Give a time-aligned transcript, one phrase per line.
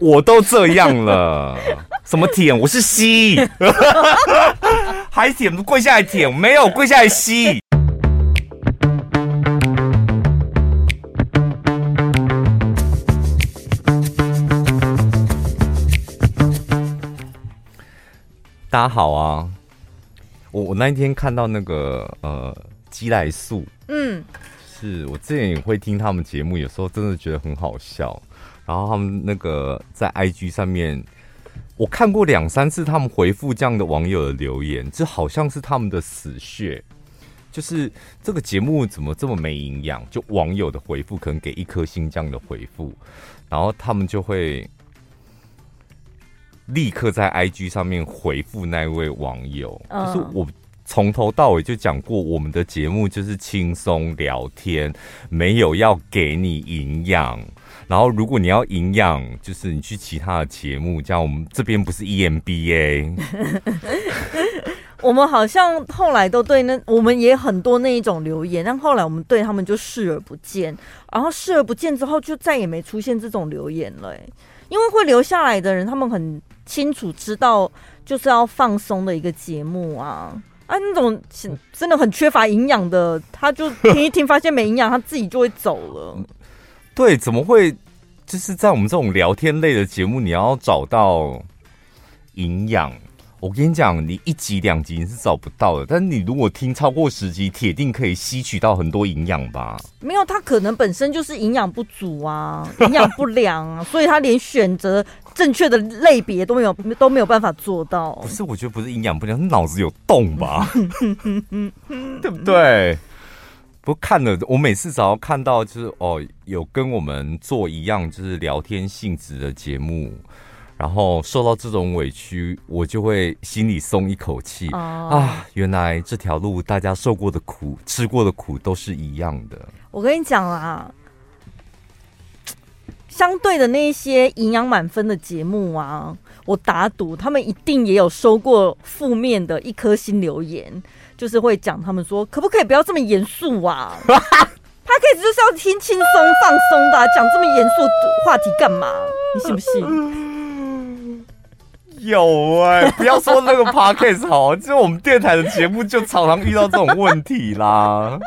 [0.00, 1.56] 我都这样了，
[2.04, 2.56] 什么舔？
[2.58, 3.40] 我是吸，
[5.10, 5.54] 还舔？
[5.64, 6.32] 跪下来舔？
[6.32, 7.62] 没有，跪下来吸。
[18.68, 19.48] 大家好啊，
[20.50, 22.54] 我我那一天看到那个呃
[22.90, 24.22] 鸡来素，嗯，
[24.78, 28.20] 是我之前也会听他们节目，有时候真的觉得很好笑。
[28.66, 31.02] 然后他们那个在 IG 上面，
[31.76, 36.82] 我看过两三次他们回复这样的网友的留言，这好像是他们的死穴，
[37.52, 37.90] 就是
[38.22, 40.04] 这个节目怎么这么没营养？
[40.10, 42.92] 就网友的回复可能给一颗星这样的回复，
[43.48, 44.68] 然后他们就会
[46.66, 50.44] 立刻在 IG 上面回复那位网友，就是我
[50.84, 54.92] 从头到尾就讲过，我们的节目就是轻松聊天，
[55.28, 57.40] 没有要给你营养。
[57.88, 63.16] 然后，如果你要营养，就是你去其他的节目，这样我们这边不是 EMBA。
[65.02, 70.76] 我们好像后来都对那，我们也很多那一种留言，但后来我们对他们就视而不见。
[71.12, 74.16] 然后视而不见之后，就再也没出现这种留言了。
[74.68, 77.70] 因为会留下来的人，他们很清楚知道，
[78.04, 80.32] 就是要放松的一个节目啊。
[80.66, 81.22] 啊，那种
[81.72, 86.18] 真的很缺乏营养的，他就听一听，发现没营养，他自己就会走了。
[86.94, 87.76] 对，怎么会？
[88.26, 91.40] 就是在我们这种聊天类的节目，你要找到
[92.34, 92.92] 营养，
[93.38, 95.86] 我跟你讲，你一集两集你是找不到的。
[95.86, 99.76] 但是你如果听超过十集，铁定可以吸取到很多营养吧？
[100.00, 108.12] 没有，他可能本身就是营养不足啊，营养不良啊，所以他连选择正确的类别都没有，都没有办法做到。
[108.22, 110.68] 不是，我觉得不是营养不良，是脑子有洞吧？
[112.20, 112.98] 对不对？
[113.86, 120.12] 不看了，我每次只要看到就是哦，有跟我们做一样就是聊天性质的节目，
[120.76, 125.14] 然后受到这种委屈，我就会心里松一口气、oh.
[125.14, 125.46] 啊！
[125.54, 129.56] 原来这条路大家受过的苦、吃过的苦都是一样的。
[129.92, 130.92] 我跟你讲啦，
[133.08, 140.82] 相对的那些营养满分的节目啊，我打赌他们一定也有收过负面的一颗星留言。
[141.16, 143.96] 就是会讲他们说，可不可以不要这么严肃啊？
[144.06, 146.06] 他可以就是要听轻松
[146.42, 147.82] 放松的、啊，讲这么严肃
[148.24, 148.86] 话题干嘛？
[149.34, 151.26] 你信不信？
[152.06, 158.18] 有哎、欸，不要说那个 podcast 好，就是我们电台的节目就常常遇到这种问题啦。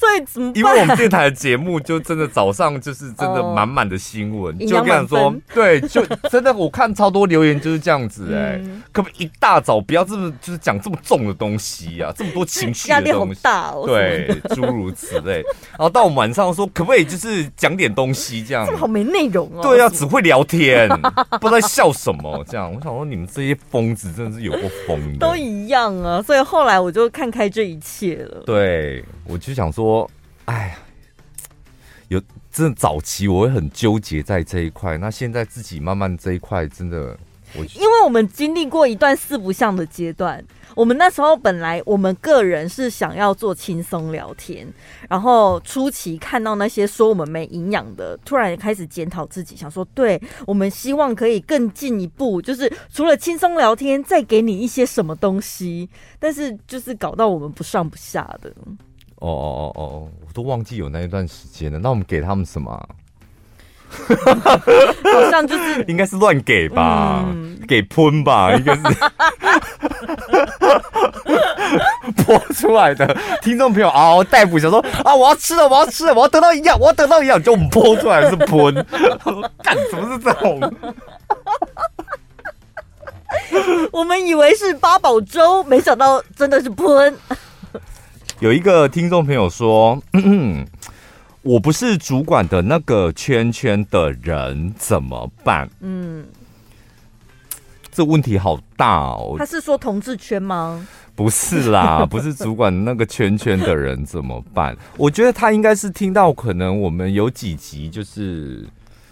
[0.00, 0.56] 所以怎么办？
[0.56, 15.42] 因为我们电台的节目就真的早上就是真的满满的新闻，哦、就跟你说，对，就真的我看超多留言就是这样子哎、欸，嗯、可不可以一大早不要这么就是讲这么重的东西啊，这么多情绪的东西，压力好大哦，对，诸如此类。
[15.72, 18.64] 然后到晚上说，可不可以就是讲点东西这样？
[18.64, 19.60] 这么好没内容哦。
[19.60, 22.72] 对啊，只会聊天，不知道在笑什么这样。
[22.72, 26.22] 我想说你们这些疯子真的是有过疯的， 都一样啊。
[26.22, 28.42] 所以后来我就看开这一切了。
[28.46, 29.89] 对，我就想说。
[29.90, 30.10] 说，
[30.44, 30.78] 哎呀，
[32.08, 37.18] 有真的早期我会很纠结在这一块，那现在自己慢慢这一块真的，
[37.56, 40.44] 我因为我们经历过一段四不像的阶段，
[40.76, 44.66] 我们那时候本来我们个人是想要做轻松聊天，
[45.08, 55.88] 然后初期看到那些说我们没营养的，突然开始检讨自己，想说，对，我们希望可以更进一步，就是除了轻松聊天，再给你一些什么东西，
[56.20, 58.52] 但是就是搞到我们不上不下的。
[59.20, 61.78] 哦哦哦哦，我都忘记有那一段时间了。
[61.78, 62.88] 那我们给他们什么、啊？
[65.12, 68.82] 好像就是 应该是乱给吧，嗯、给喷吧，应该是
[72.22, 73.16] 泼出来的。
[73.42, 78.74] 听众朋友啊，大夫想说啊，我要吃了，我要吃了，我要得到营养，我要得到营养，就我们泼出来是喷。
[79.62, 80.60] 干什么是这种？
[83.92, 87.16] 我们以为是八宝粥，没想到真的是喷。
[88.40, 90.02] 有一个听众朋友说
[91.42, 96.24] ：“我不是主管的那个圈圈的人怎么办？”嗯，
[97.92, 99.34] 这问题好大哦。
[99.38, 100.86] 他是说同志圈吗？
[101.14, 104.74] 不是啦， 不是主管那个圈圈的人怎么办？
[104.96, 108.66] 我觉得他应该是听到可能我们有几集就是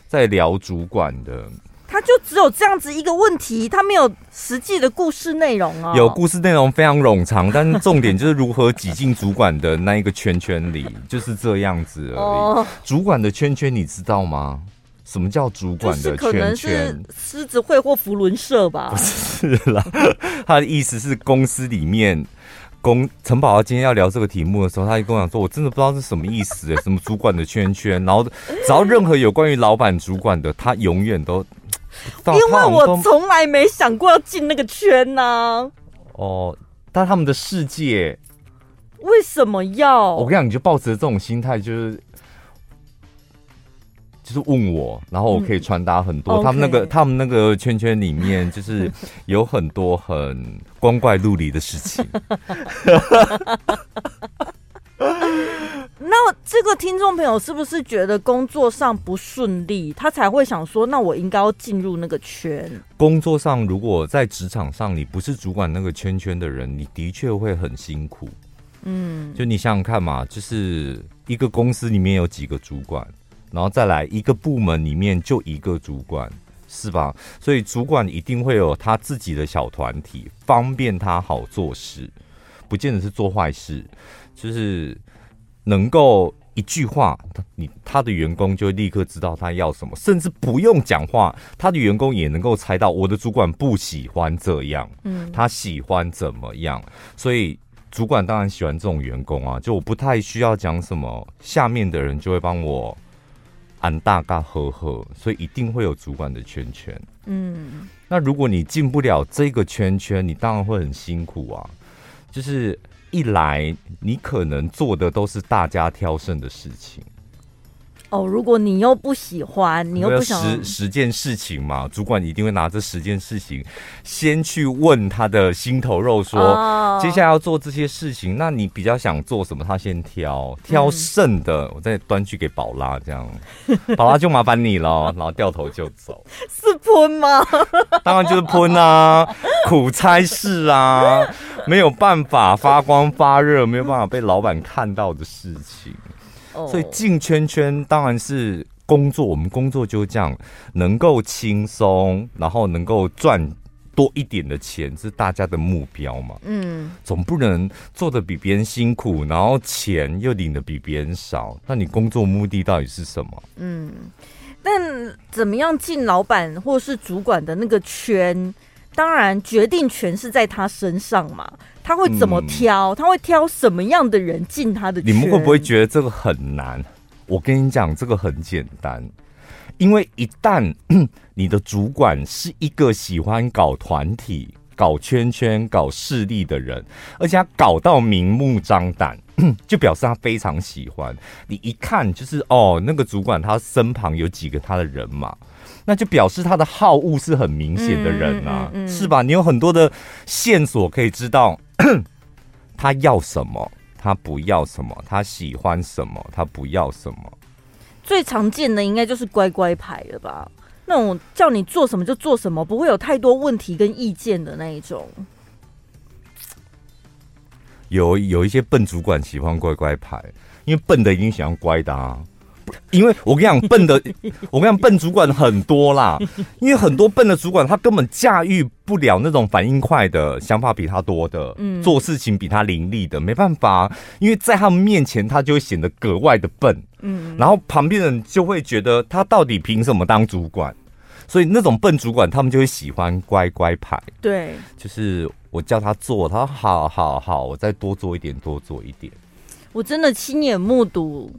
[0.07, 1.45] 在聊主管的。
[1.89, 5.95] 他就只有这样子一个问题，他没有实际的故事内容哦。
[5.97, 12.19] 有故事内容非常冗长，但是重点就是如何挤进主管的那一个圈圈里，就是这样子而已。
[12.19, 14.61] 哦、主管的圈圈你知道吗？
[15.07, 16.31] 什么叫主管的圈圈？
[16.31, 18.91] 可能是狮子会或福伦社吧？
[18.91, 19.83] 不是啦，
[20.47, 22.23] 他的意思是公司里面
[22.83, 31.43] 公陈宝今天要聊这个题目的时候，他就跟我讲说：“我真的不知道是什么意思，什么主管的圈圈。”然后只要任何有关于老板主管的，他永远都，
[32.27, 35.71] 因为我从来没想过要进那个圈呢、啊。
[36.13, 36.57] 哦，
[36.93, 38.19] 但他们的世界
[39.01, 40.15] 为什么要？
[40.15, 42.01] 我跟你讲，你就抱持这种心态，就是。
[44.21, 46.35] 就是问我，然后我可以传达很多。
[46.35, 48.93] 嗯、他们那个.他们那个圈圈里面，就是
[49.25, 52.07] 有很多很光怪陆离的事情。
[56.01, 62.71] 那这个听众朋友是不是觉得工作上不顺利，他才会想说，那我应该要进入那个圈？
[62.97, 68.29] 工作上，如果在职场上你不是主管那个圈圈的人，你的确会很辛苦。
[68.83, 73.07] 嗯，就你想想看嘛，就是一个公司里面有几个主管。
[73.51, 76.31] 然后再来一个部门里面就一个主管，
[76.69, 77.17] 是吧？
[77.41, 82.11] 所以主管一定会有他自己的小团体，方便他好做事，
[82.69, 83.83] 不见得是做坏事，
[84.41, 84.97] 就是
[85.65, 96.83] 能够一句话，他你他的员工就立刻知道他要什么，甚至不用讲话，他的员工也能够猜到我的主管不喜欢这样，嗯，他喜欢怎么样，
[97.17, 97.59] 所以
[97.91, 102.97] 主管当然喜欢这种员工啊，就我不太需要讲什么，下面的人就会帮我。
[103.81, 107.01] 按大嘎呵呵，所以一定会有主管的圈圈。
[107.27, 111.71] 嗯，那如果你进不了这个圈圈，你当然会很辛苦啊。
[112.29, 112.77] 就是
[113.11, 117.03] 一来，你可能做的都是大家挑剩的事情。
[118.11, 123.63] 哦，如果你又不喜欢，你又不想十十件事情嘛，主管一定会拿这十件事情
[124.03, 129.63] 先去问他的心头肉，说、哦、接下来要做这些事情，那你比较想做什么？
[129.63, 133.29] 他先挑，挑剩的，嗯、我再端去给宝拉，这样
[133.95, 137.45] 宝拉就麻烦你了，然后掉头就走， 是喷吗？
[138.03, 139.29] 当然就是喷啊，
[139.69, 141.27] 苦差事啊，
[141.67, 145.95] 没有办法发光发热，没有办法被老板看到的事情。
[146.67, 150.37] 所以进圈圈当然是工作，我们工作就这样，
[150.73, 153.51] 能够轻松，然后能够赚
[153.95, 156.37] 多一点的钱，是大家的目标嘛。
[156.43, 163.43] 嗯，总不能做的比别人辛苦，然后钱又领的比别人少，那你工作目的到底是什么？
[163.57, 163.93] 嗯，
[164.63, 164.81] 但
[165.31, 168.55] 怎么样进老板或是主管的那个圈？
[168.99, 171.49] 当然，决定权是在他身上嘛。
[171.85, 172.93] 他会怎么挑？
[172.93, 175.15] 嗯、他会挑什么样的人进他的圈？
[175.15, 176.85] 你们会不会觉得这个很难？
[177.27, 179.01] 我跟你讲，这个很简单，
[179.77, 180.75] 因为一旦
[181.35, 186.85] 你的主管是一个喜欢搞团体、搞圈圈、搞势力的人，
[187.21, 189.17] 而且他搞到明目张胆，
[189.69, 191.17] 就表示他非常喜欢。
[191.47, 195.37] 你一看就是哦，那个主管他身旁有几个他的人嘛。
[195.89, 199.23] 那就表示他的好恶是很明显的人啊，嗯嗯嗯、是吧？
[199.23, 199.91] 你有很多的
[200.27, 201.59] 线索可以知道
[202.77, 207.33] 他要什么，他不要什么，他喜欢什么，他不要什么。
[208.05, 210.47] 最常见的应该就是乖乖牌了吧？
[210.85, 215.09] 那种叫你做什么就做什么，不会有太多问题跟意见的那一种。
[217.89, 220.23] 有有一些笨主管喜欢乖乖牌，
[220.67, 222.23] 因为笨的一定喜欢乖的啊。
[222.91, 223.95] 因为我跟你讲，笨的，
[224.51, 226.19] 我跟你讲，笨主管很多啦。
[226.61, 233.91] 因为很多笨的主管，他根本驾驭不了那种反应快的、想法比他多的、嗯，做事情比他伶俐的，没办法。
[234.19, 236.83] 因为在他们面前，他就会显得格外的笨。
[237.01, 240.75] 嗯，然后旁边人就会觉得他到底凭什么当主管？
[241.27, 244.01] 所以那种笨主管，他们就会喜欢乖乖牌。
[244.21, 249.13] 对，就是我叫他做，他说好好好，我再多做一点，多做一点。
[249.73, 251.31] 我真的亲眼目睹。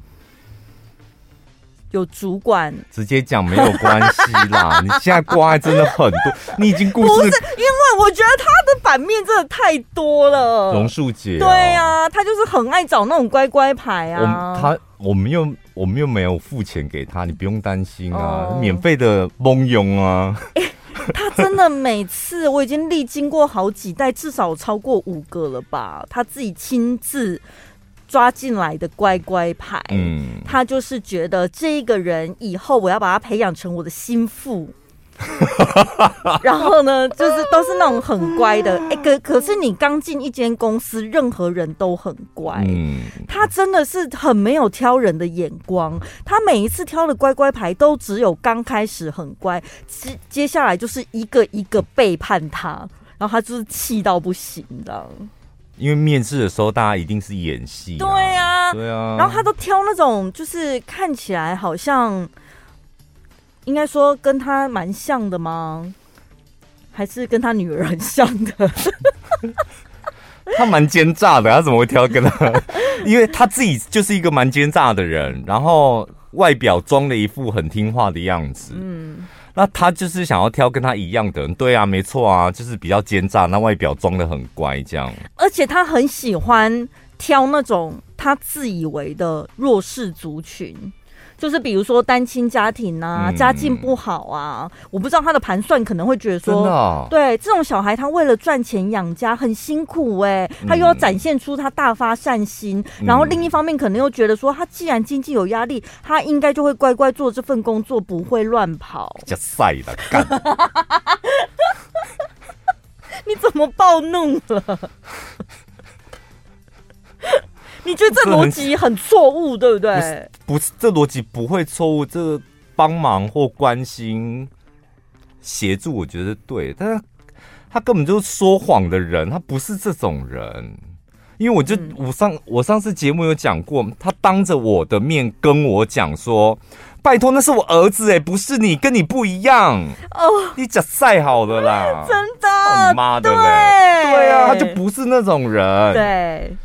[1.92, 10.72] 有主管直接讲没有关系啦， 你现在瓜真的很多，你已经故事不是因为我觉得他的版面真的太多了。
[10.74, 14.58] 榕树姐、啊，对呀、啊，他就是很爱找那种乖乖牌啊。
[14.62, 20.64] 他我们又我们又没有付钱给他，你不用担心啊，哦、免费的蒙佣啊、欸。
[21.12, 27.42] 他真的每次我已经历经过好几代，至少超过五个了吧，他自己亲自。
[28.10, 34.68] 抓进来的乖乖牌，嗯，他就是觉得这一个人以后我要把他培养成我的心腹，
[36.42, 52.88] 然后呢，就是都是那种很乖的，哎、欸，可可是你刚进一间公司，任何人都很乖，嗯，他真的是很没有挑人的眼光，他每一次挑的乖乖牌都只有刚开始很乖，接接下来就是一个一个背叛他，
[53.20, 55.08] 然后他就是气到不行，这样。
[55.80, 57.98] 因为面试的时候，大家一定是演戏。
[57.98, 59.16] 对呀，对啊。
[59.18, 62.28] 然后他都挑那种，就是看起来好像，
[63.66, 65.92] 应该说跟他蛮像的吗？
[66.92, 68.72] 还是跟他女儿很像的？
[70.58, 72.52] 他蛮奸诈的，他怎么会挑跟他？
[73.06, 78.74] 因为他自己就是一个蛮奸诈的人，然后外表装了一副很听话的样子。
[78.76, 81.54] 嗯，那他就是想要挑跟他一样的人。
[81.56, 85.12] 对啊，没错啊，就是比较奸诈，那外表装的很乖这样。
[85.36, 86.88] 而且他很喜欢
[87.18, 90.76] 挑那种他自以为的弱势族群。
[91.40, 109.16] 就是比如说单亲家庭啊，家境不好啊，嗯、我不知道他的盘算可能会觉得说，对这种小孩，他为了赚钱养家很辛苦哎、欸，他又要展现出他大发善心，嗯、然后另一方面可能又觉得说，他既然经济有压力，他应该就会乖乖做这份工作，不会乱跑。
[113.26, 114.80] 你怎么暴怒了？
[117.90, 120.30] 你觉得这逻辑很错误，对不对？
[120.46, 122.06] 不是，这逻辑不会错误。
[122.06, 122.42] 这个
[122.76, 124.48] 帮忙或关心、
[125.42, 126.72] 协助，我觉得对。
[126.78, 127.02] 但是
[127.72, 130.72] 他根本就是说谎的人，他不是这种人。
[131.40, 136.60] 因为我就我上我上次节目有讲过，他当着我的面跟我讲说
[137.02, 139.82] ：“拜托，那是我儿子哎，不是你，跟你不一样
[140.12, 140.28] 哦。”
[140.58, 144.12] 你讲太好了啦， 真的，妈的嘞！
[144.12, 145.94] 对啊，他就不是那种人。
[145.94, 146.58] 对。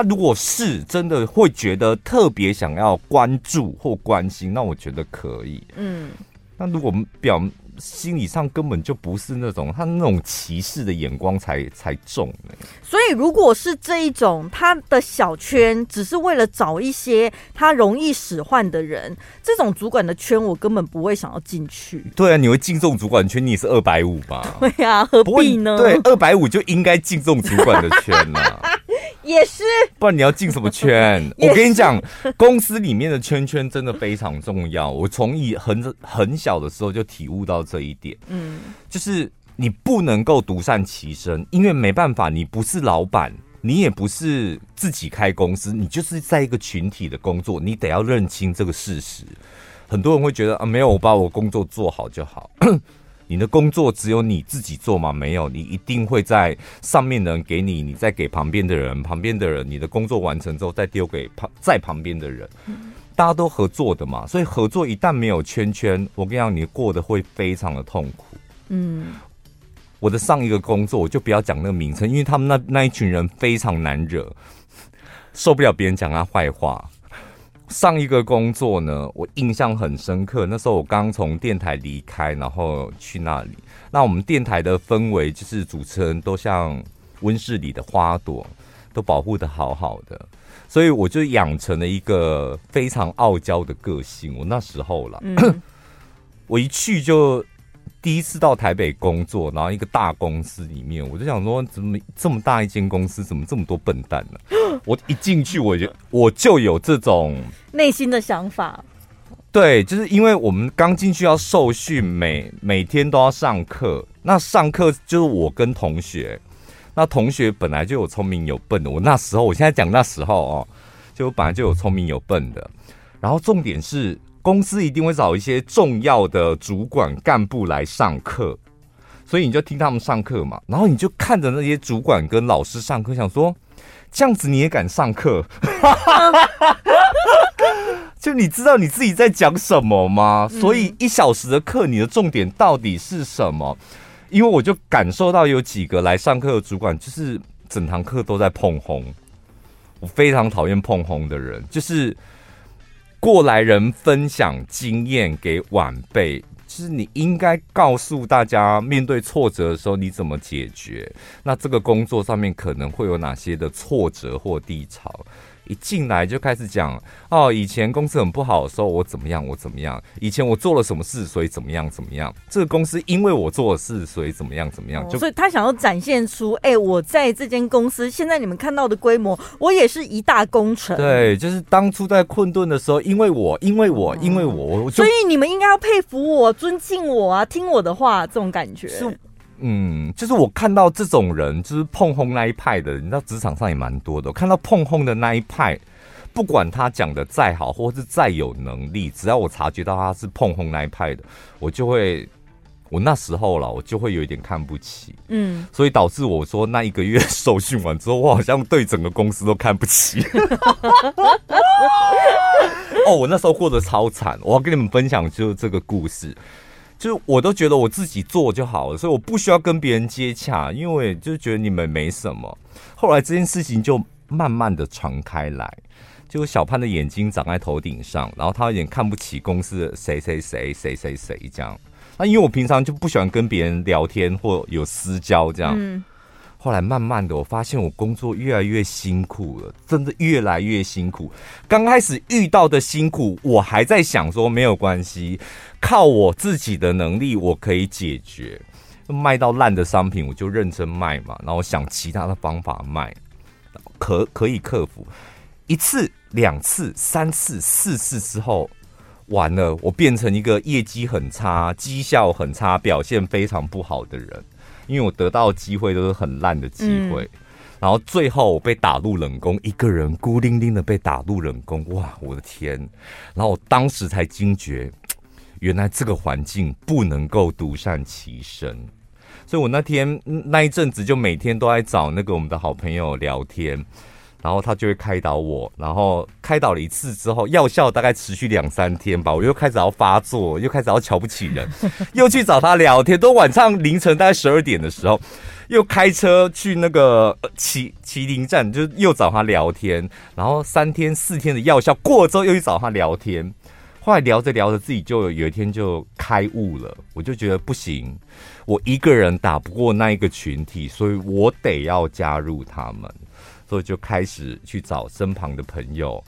[0.00, 5.62] 他如果是真的会觉得特别想要关注或关心，那我觉得可以。
[5.76, 6.08] 嗯，
[6.56, 6.90] 那如果
[7.20, 7.38] 表
[7.78, 12.54] 心理上根本就不是那种，他那种歧视的眼光才才重呢。
[12.82, 22.02] 所以，如果是这一种，他的小圈只是为了找一些他容易使唤的人，这种主管的圈，我根本不会想要进去。
[22.16, 24.56] 对啊，你会进这种主管圈，你也是二百五吧？
[24.60, 25.76] 对啊，何必呢？
[25.76, 28.62] 对，二百五就应该进这种主管的圈啊。
[29.30, 29.62] 也是，
[29.98, 31.30] 不然你要进什么圈？
[31.38, 32.00] 我跟你讲，
[32.36, 34.90] 公司里面的圈圈真的非常重要。
[34.90, 38.16] 我从以很很小的时候就体悟到这一点。
[38.28, 38.58] 嗯，
[38.88, 49.24] 就是你不能够独善其身，因为没办法，你不是老板，你也不是自己开公司，你就是在一个群体的工作，你得要认清这个事实。
[49.88, 52.50] 很多人会觉得啊，没有，我把我工作做好就好。
[53.30, 55.12] 你的工作只有你自己做吗？
[55.12, 62.50] 没有，你一定会在上面的人给你，你再给旁边的人，旁边的人，你的工作完成之后再丢给旁在旁边的人，
[63.14, 64.26] 大家都合作的嘛。
[64.26, 68.24] 所以合作一旦没有圈圈，我跟你讲，你过得会非常的痛苦。
[68.70, 69.12] 嗯，
[70.00, 74.28] 我的上一个工作我就不要讲那个名称，因为他们那那一群人非常难惹，
[75.32, 76.90] 受不了别人讲他坏话。
[77.70, 80.44] 上一个工作呢，我印象很深刻。
[80.44, 83.50] 那时候我刚从电台离开，然后去那里。
[83.90, 86.82] 那我们电台的氛围就是主持人都像
[87.20, 88.46] 温室里的花朵，
[88.92, 90.20] 都保护的好好的。
[90.68, 94.36] 所以我就养成了一个非常傲娇的个性。
[94.36, 95.62] 我那时候了，嗯、
[96.46, 97.44] 我一去就。
[98.02, 104.38] 第一次到台北工作，然后一个大公司里面，我就想说，怎么这么大一间公司，怎么这么多笨蛋呢？
[104.84, 107.36] 我一进去，我就我就有这种
[107.72, 108.82] 内心的想法。
[109.52, 114.06] 对，就是因为我们刚进去要受训，每每天都要上课。
[114.22, 116.40] 那上课就是我跟同学，
[116.94, 118.90] 那同学本来就有聪明有笨的。
[118.90, 120.68] 我那时候，我现在讲那时候哦，
[121.14, 122.70] 就本来就有聪明有笨的。
[123.20, 124.18] 然后重点是。
[124.42, 128.58] 公司一定会找一些重要的主管干部来上课，
[129.26, 133.54] 所以你就听他们上课嘛，然后你就看着那些主管跟老师上课，想说
[134.10, 135.44] 这样子你也敢上课？
[138.20, 140.48] 就你知道你自己在讲什么吗？
[140.48, 143.76] 所以一小时的课，你的重点到底是什么？
[144.28, 149.04] 因为我就感受到有几个来上课的主管，就是整堂课都在碰红，
[150.00, 152.16] 我非常讨厌碰红的人，就是。
[153.22, 156.42] 过来人分享经验给晚辈，
[156.80, 161.10] 是你应该告诉大家，面对挫折的时候你怎么解决？
[161.42, 165.24] 那这个工作上面可能会有哪些的挫折或低潮？
[165.66, 167.00] 一进来就开始讲
[167.30, 170.02] 哦，以前公司很不好的时候，我怎么样，我怎么样？
[170.20, 172.34] 以前我做了什么事，所以怎么样，怎么样？
[172.48, 175.08] 这个公司因为我做的事，所以怎么样，怎么样？
[175.08, 180.96] 就、哦、所以他想要展现出，哎、欸，我在这间公司，现在你们看到的规模，我也是一大功臣。
[180.96, 188.88] 对，就是当初在困顿的时候，因为我，因为我，因为我，嗯、所以你们应该要佩服我，尊敬我啊，听我的话，这种感觉。
[189.60, 194.30] 嗯，就是我看到这种人，就是碰轰那一派的，你知道职场上也蛮多的。
[194.30, 195.78] 我看到碰轰的那一派，
[196.32, 201.22] 不管他讲的再好，或是再有能力，只要我察觉到他是碰轰那一派的，
[201.58, 202.28] 我就会，
[202.88, 205.14] 我那时候了，我就会有一点看不起。
[205.28, 210.24] 嗯，所以导致我说那一个月受训完之后，我好像对整个公司都看不起。
[213.06, 216.36] 哦，我那时候过得超惨，我要跟你们分享就是这个故事。
[217.00, 222.58] 就我都觉得我自己做就好了，所以我不需要跟别人接洽，因为我就觉得你们没什么。
[222.94, 225.66] 后来这件事情就慢慢的传开来，
[226.28, 231.80] 就小潘的眼睛长在头顶上，然后他有点看不起公司的谁谁谁谁谁谁这样。
[232.18, 236.04] 那因为我平常就不喜欢跟别人聊天或有私交这样。
[236.62, 241.32] 后来慢慢的，我发现我工作越来越辛苦了，真的越来越辛苦。
[241.66, 245.40] 刚开始遇到的辛苦，我还在想说没有关系，
[245.80, 248.60] 靠我自己的能力我可以解决。
[249.08, 251.34] 卖到烂的商品，我就认真卖嘛。
[251.46, 253.12] 然后想其他的方法卖，
[253.98, 255.06] 可可以克服。
[255.66, 258.68] 一次、两次、三次、四次之后，
[259.28, 264.44] 完了，我变成一个业绩很差、绩效很差、表现非常不好的人。
[264.90, 267.38] 因为我得到的机会都是很烂的机会，嗯，
[267.78, 272.76] 然后最后我被打入冷宫，一个人孤零零的被打入冷宫，哇，我的天！
[273.32, 274.90] 然后我当时才惊觉，
[275.60, 278.76] 原来这个环境不能够独善其身，
[279.46, 283.84] 所以我那天那一阵子就每天都在找那个我们的好朋友聊天。
[284.42, 291.68] 然后他就会开导我，然后开导了一次之后，药效大概持续两三天吧，我又开始要发作，又开始要瞧不起人，
[292.14, 295.20] 又去找他聊天，都晚上凌晨大概十二点的时候，
[295.68, 303.52] 又开车去那个麒麒麟站，就又找他聊天，然后三天四天的药效过了之后，又去找他聊天，
[304.00, 308.18] 后来聊着聊着，自己就有一天就开悟了，我就觉得不行，
[308.64, 313.10] 我一个人打不过那一个群体，所以我得要加入他们。
[313.70, 316.20] 所以就开始去找身旁的朋友、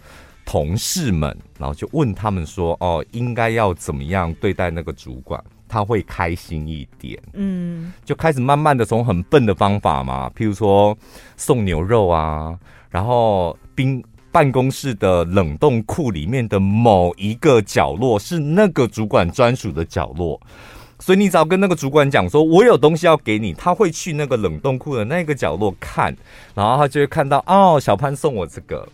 [0.45, 10.97] 同事们，然后就问他们说：“哦，应该要怎么样对待那个主管，他会开心一点？”嗯，就开始慢慢的从很笨的方法嘛，譬如说
[11.37, 12.57] 送牛肉啊，
[12.89, 20.41] 然后冰办公室的冷冻库里面的某一个角落是那个主管专属的角落。
[21.03, 26.17] 所以你只要跟那个主管讲说，我有东西要给你，他会去那个冷冻库的那个角落看，
[26.55, 28.89] 然后他就会看到哦，小潘送我这个。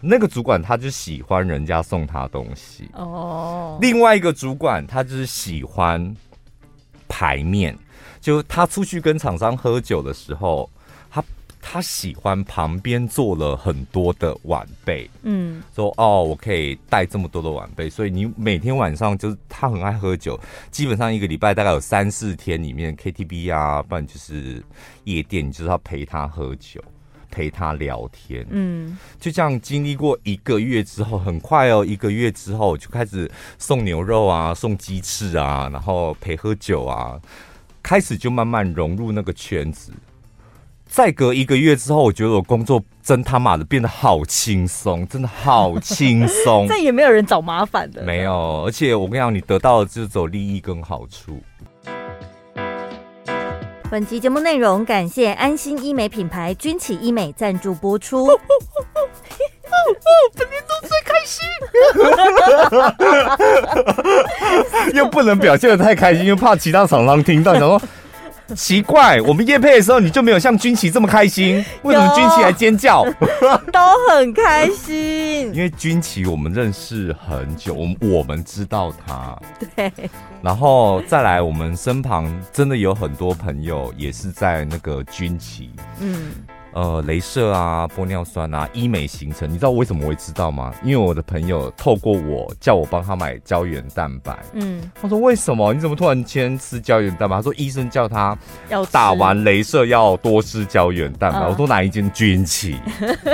[0.00, 3.78] 那个主管他就喜欢人家送他东西哦。
[3.80, 6.14] 另外一个主管他就是喜欢
[7.08, 7.78] 排面，
[8.20, 10.68] 就他出去跟厂商喝酒的时候。
[11.66, 20.38] 他喜欢旁边坐了很多的晚辈，嗯，说哦，我可以带这么多的晚辈，所以你每天晚上就是他很爱喝酒，
[20.70, 24.62] 基本上一个礼拜大概有三四天里面 KTV 啊，不然就是
[25.04, 26.84] 夜店，你就是要陪他喝酒，
[27.30, 37.18] 陪他聊天，嗯，就这样经历过一个月之后，很快哦，一个月之后就开始送牛肉啊，送鸡翅啊，然后陪喝酒啊，
[37.82, 39.90] 开始就慢慢融入那个圈子。
[40.94, 46.66] 再隔一个月之后，我觉得我工作真他妈的变得好轻松，真的好轻松。
[46.70, 48.62] 再也没有人找麻烦的，没有。
[48.64, 51.42] 而且我跟你讲，你得到的就是走利益跟好处。
[53.90, 58.28] 本集节目内容感谢安心医美品牌君启医美赞助播出。
[58.28, 58.38] 本
[60.48, 61.44] 年度最开心，
[64.94, 67.80] 又不能表现的太开心，又怕其他厂商听到，然后。
[68.54, 71.64] 奇怪，我们夜配的时候你就没有像军旗这么开心？
[71.82, 73.04] 为什么军旗还尖叫？
[73.72, 73.80] 都
[74.10, 79.38] 很开心，因为军旗我们认识很久，我们我们知道他。
[79.74, 79.90] 对，
[80.42, 85.70] 然后再来，我们身旁真的有很多朋友也是在那个军旗。
[86.00, 86.32] 嗯。
[86.74, 90.74] 呃，镭射啊，玻尿酸啊，医美形成，你知道我为什么会知道吗？
[90.82, 94.36] 因为我的朋友透过我叫我帮他买胶原蛋白。
[94.52, 95.72] 嗯，他说为什么？
[95.72, 97.36] 你怎么突然间吃胶原蛋白？
[97.36, 98.36] 他说医生叫他
[98.68, 101.48] 要打完镭射要多吃胶原蛋白。
[101.48, 102.04] 我说哪一间？
[102.12, 102.76] 军企。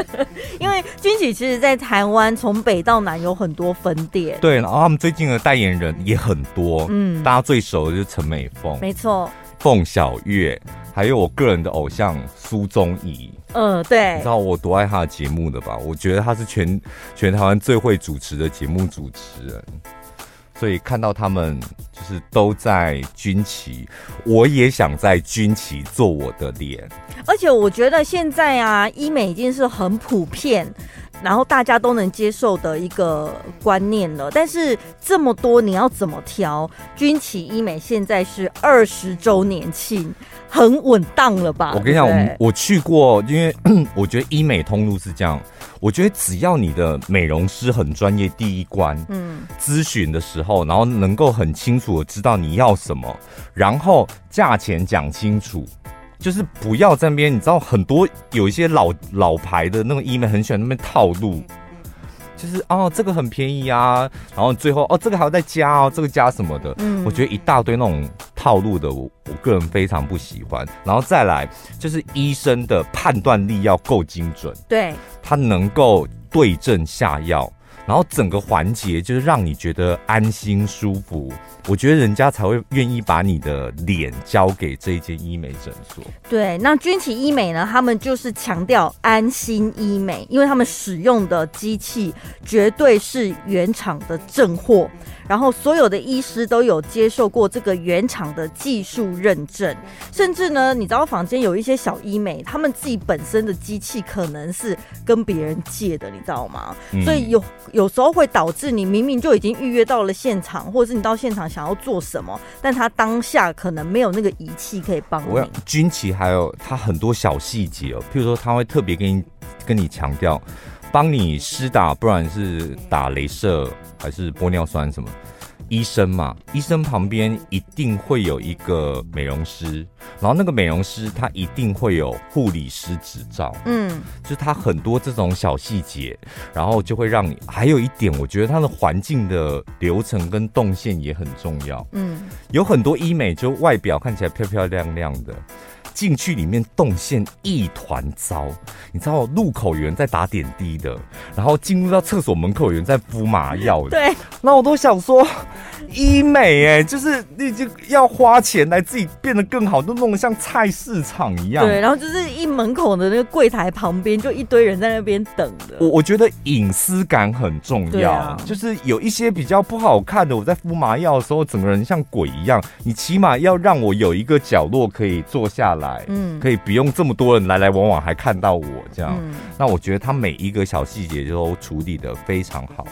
[0.61, 4.39] 因为军企其实在台湾从北到南有很多分店。
[4.41, 6.87] 对，然后他们最近的代言人也很多。
[6.89, 8.79] 嗯，大家最熟的就是陈美凤。
[8.81, 9.31] 没错。
[9.59, 10.61] 凤小岳。
[11.01, 15.79] 还有我个人的偶像苏宗仪，嗯，对，你知道我多爱他的节目的吧？
[15.79, 16.79] 我觉得他是全
[17.17, 19.65] 全台湾最会主持的节目主持人，
[20.57, 21.59] 所以看到他们
[21.91, 23.89] 就是都在军旗，
[24.27, 26.87] 我也想在军旗做我的脸。
[27.27, 30.71] 而且我觉得现在啊，医美已经是很普遍，
[31.23, 34.31] 然后大家都能接受的一个观念了。
[34.31, 36.69] 但是这么多你要怎么挑？
[36.97, 40.15] 军旗医美现在是二十周年庆。
[40.53, 41.75] 很稳当了吧？
[41.77, 43.55] 我跟你讲，我我去过，因为
[43.95, 45.41] 我觉得医美通路是这样。
[45.79, 53.17] 我觉得只要你的美容师很专业，第一关，嗯，咨询的时候，然后能够很清楚的知道你要什么，
[53.55, 55.65] 然后价钱讲清楚，
[56.21, 57.35] 就是不要在那边。
[57.35, 61.43] 你知道很多有一些老老牌的那种医美，很喜欢那边套路。
[62.37, 70.67] 就是哦，这个很便宜啊，然后最后哦，这个还要再加哦，这个加什么的，嗯，我觉得一大堆那种套路的，我我个人非常不喜欢。
[70.83, 71.47] 然后再来
[71.79, 77.53] 就是医生的判断力要够精准，对，他能够对症下药。
[77.91, 81.33] 然后整个环节就是让你觉得安心舒服，
[81.67, 86.05] 我觉得人家才会愿意把你的脸交给这一间医美诊所。
[86.29, 87.69] 对，那军旗医美呢？
[87.69, 92.15] 他们就是强调安心医美，因为他们使用的机器
[92.47, 94.89] 绝对是原厂的正货。
[95.31, 99.73] 然后所有的医师都有接受过这个原厂的技术认证，
[100.13, 106.75] 甚至呢，你知道坊间有一些小医美，他们自己本身的机器可能是跟别人借的，你知道吗？
[106.91, 107.41] 嗯、所以有
[107.71, 115.29] 有时候会导致你明明就已经预约到了现场，或者是你到现场想要做什么，但他当下可能没有那个仪器可以帮你。
[115.31, 119.23] 我君启还有他很多小细节哦，譬如说他会特别跟你
[119.65, 120.43] 跟你强调。
[120.93, 125.09] 帮你施打，不然是打镭射还是玻尿酸什么？
[125.69, 129.87] 医生嘛，医生旁边一定会有一个美容师，
[130.19, 133.89] 然后那个美容师他一定会有护理师执照，嗯，
[134.25, 136.19] 就是他很多这种小细节，
[136.53, 137.39] 然后就会让你。
[137.47, 145.33] 还有一点，我觉得它的环境的流程跟动线也很重要，嗯，有很多医美就外表看起来漂漂亮亮的。
[146.01, 148.47] 进去里面动线一团糟，
[148.91, 150.97] 你知道路口有人在打点滴的，
[151.37, 155.27] 然后进入到厕所门口有人在敷麻药的，对，那我都想说。
[155.93, 161.67] 医美哎、欸，就是你就要花钱来自己变得更好，都弄得像菜市场一样。
[161.67, 165.79] 对，然后就是一门口的那个柜台旁边就一堆人在那边等的。
[165.81, 172.63] 我我觉得隐私感很重要，啊、就是有一些比较不好看的，我在敷麻药的时候，整个人像鬼一样。
[172.85, 179.17] 你起码要让我有一个角落可以坐下来，嗯，可以不用这么多人来来往往还看到我这样。
[179.23, 182.87] 嗯、那我觉得他每一个小细节都处理的非常好。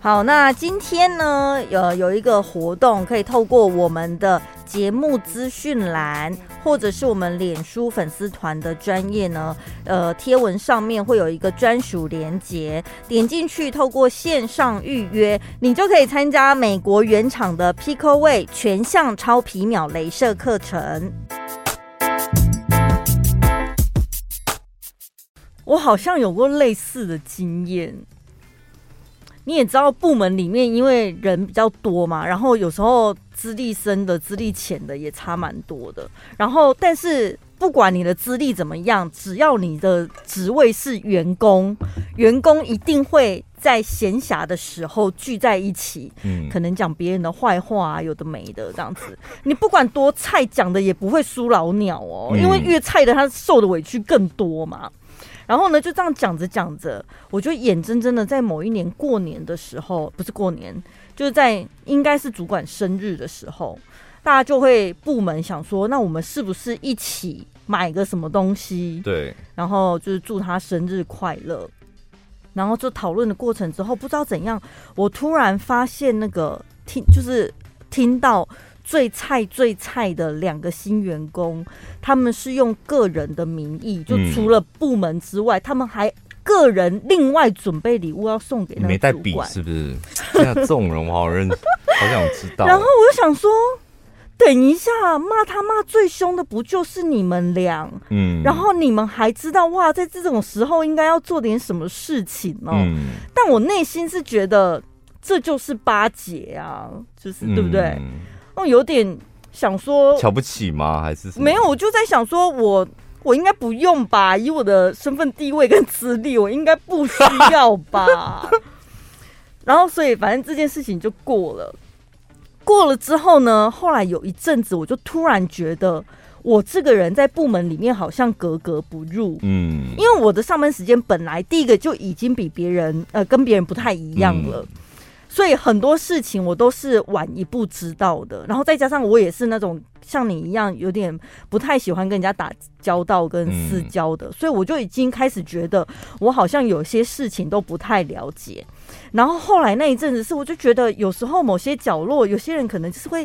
[0.00, 6.32] 好，那今天呢，有有一个活动，可以透过我们的节目资讯栏，
[6.62, 21.12] 或者是我们脸书粉丝团的专业呢，呃，贴文上面会有一个专属连接，点进去，透过线上预约，你就可以参加美国原厂的 Picoway 全项超皮秒镭射课程。
[25.68, 27.94] 我好像有过类似的经验。
[29.44, 36.10] 你也知道，部门里面因为人比较多嘛，然后有时候资历深的、资历浅的也差蛮多的。
[36.38, 41.76] 然后，但是不管你的资历怎么样，只要你的职位是员工，
[42.16, 49.18] 员工一定会在闲暇的时候聚在一起，嗯，可能讲别人的坏话啊，有的没的这样子。
[49.44, 54.90] 你不管多菜，讲的也不会输老鸟哦，因为越菜的他受的委屈更多嘛。
[55.48, 60.80] 然后呢，就这样讲着讲着，我就眼睁睁的在某一年过年的时候，不是过年，
[61.16, 63.78] 就是在应该是主管生日的时候，
[64.22, 69.00] 大家就会部门想说，那我们是不是一起买个什么东西？
[69.02, 71.66] 对，然后就是祝他生日快乐。
[72.52, 74.60] 然后就讨论的过程之后，不知道怎样，
[74.94, 77.50] 我突然发现那个听，就是
[77.88, 78.46] 听到。
[78.88, 81.62] 最菜最菜的两个新员工，
[82.00, 86.10] 他们是用个人的名义，就除了部门之外，嗯、他们还
[86.42, 88.88] 个人另外准备礼物要送给那个。
[88.88, 89.94] 没带笔是不是？
[90.32, 92.64] 像这种人我好认，好想知道。
[92.64, 93.50] 然后我就想说，
[94.38, 97.86] 等一下骂他骂最凶的不就是你们俩？
[98.08, 98.42] 嗯。
[98.42, 102.72] 然后你们还知道哇，在这种时候应该要做点什么事情哦。
[102.72, 103.08] 嗯。
[103.34, 104.82] 但我内心是觉得
[105.20, 106.88] 这就是巴结啊，
[107.22, 108.00] 就是、嗯、对不对？
[108.58, 109.16] 我有点
[109.52, 111.02] 想说瞧不起吗？
[111.02, 111.30] 还是？
[111.40, 112.88] 没有，我就在想说我，我
[113.22, 114.36] 我应该不用吧？
[114.36, 117.14] 以我的身份地位跟资历，我应该不需
[117.52, 118.50] 要吧？
[119.64, 121.74] 然后，所以反正这件事情就过了。
[122.64, 126.02] 过了之后呢，后来有一阵子，我就突然觉得，
[126.42, 129.38] 我这个人在部门里面好像格格不入。
[129.42, 134.62] 嗯，因为我的上班时间本来第一个就已经比别人呃跟别人不太一样了。
[134.62, 134.68] 嗯
[135.38, 141.16] 所以很多事情我都是晚一步知道的，然后再加上我也是那种像你一样有点
[141.48, 142.50] 不太喜欢跟人家打
[142.82, 145.86] 交道跟私交的，所以我就已经开始觉得
[146.18, 148.66] 我好像有些事情都不太了解。
[149.12, 153.24] 然后后来那一阵子是，我就觉得有时候某些角落有些人可能就是会，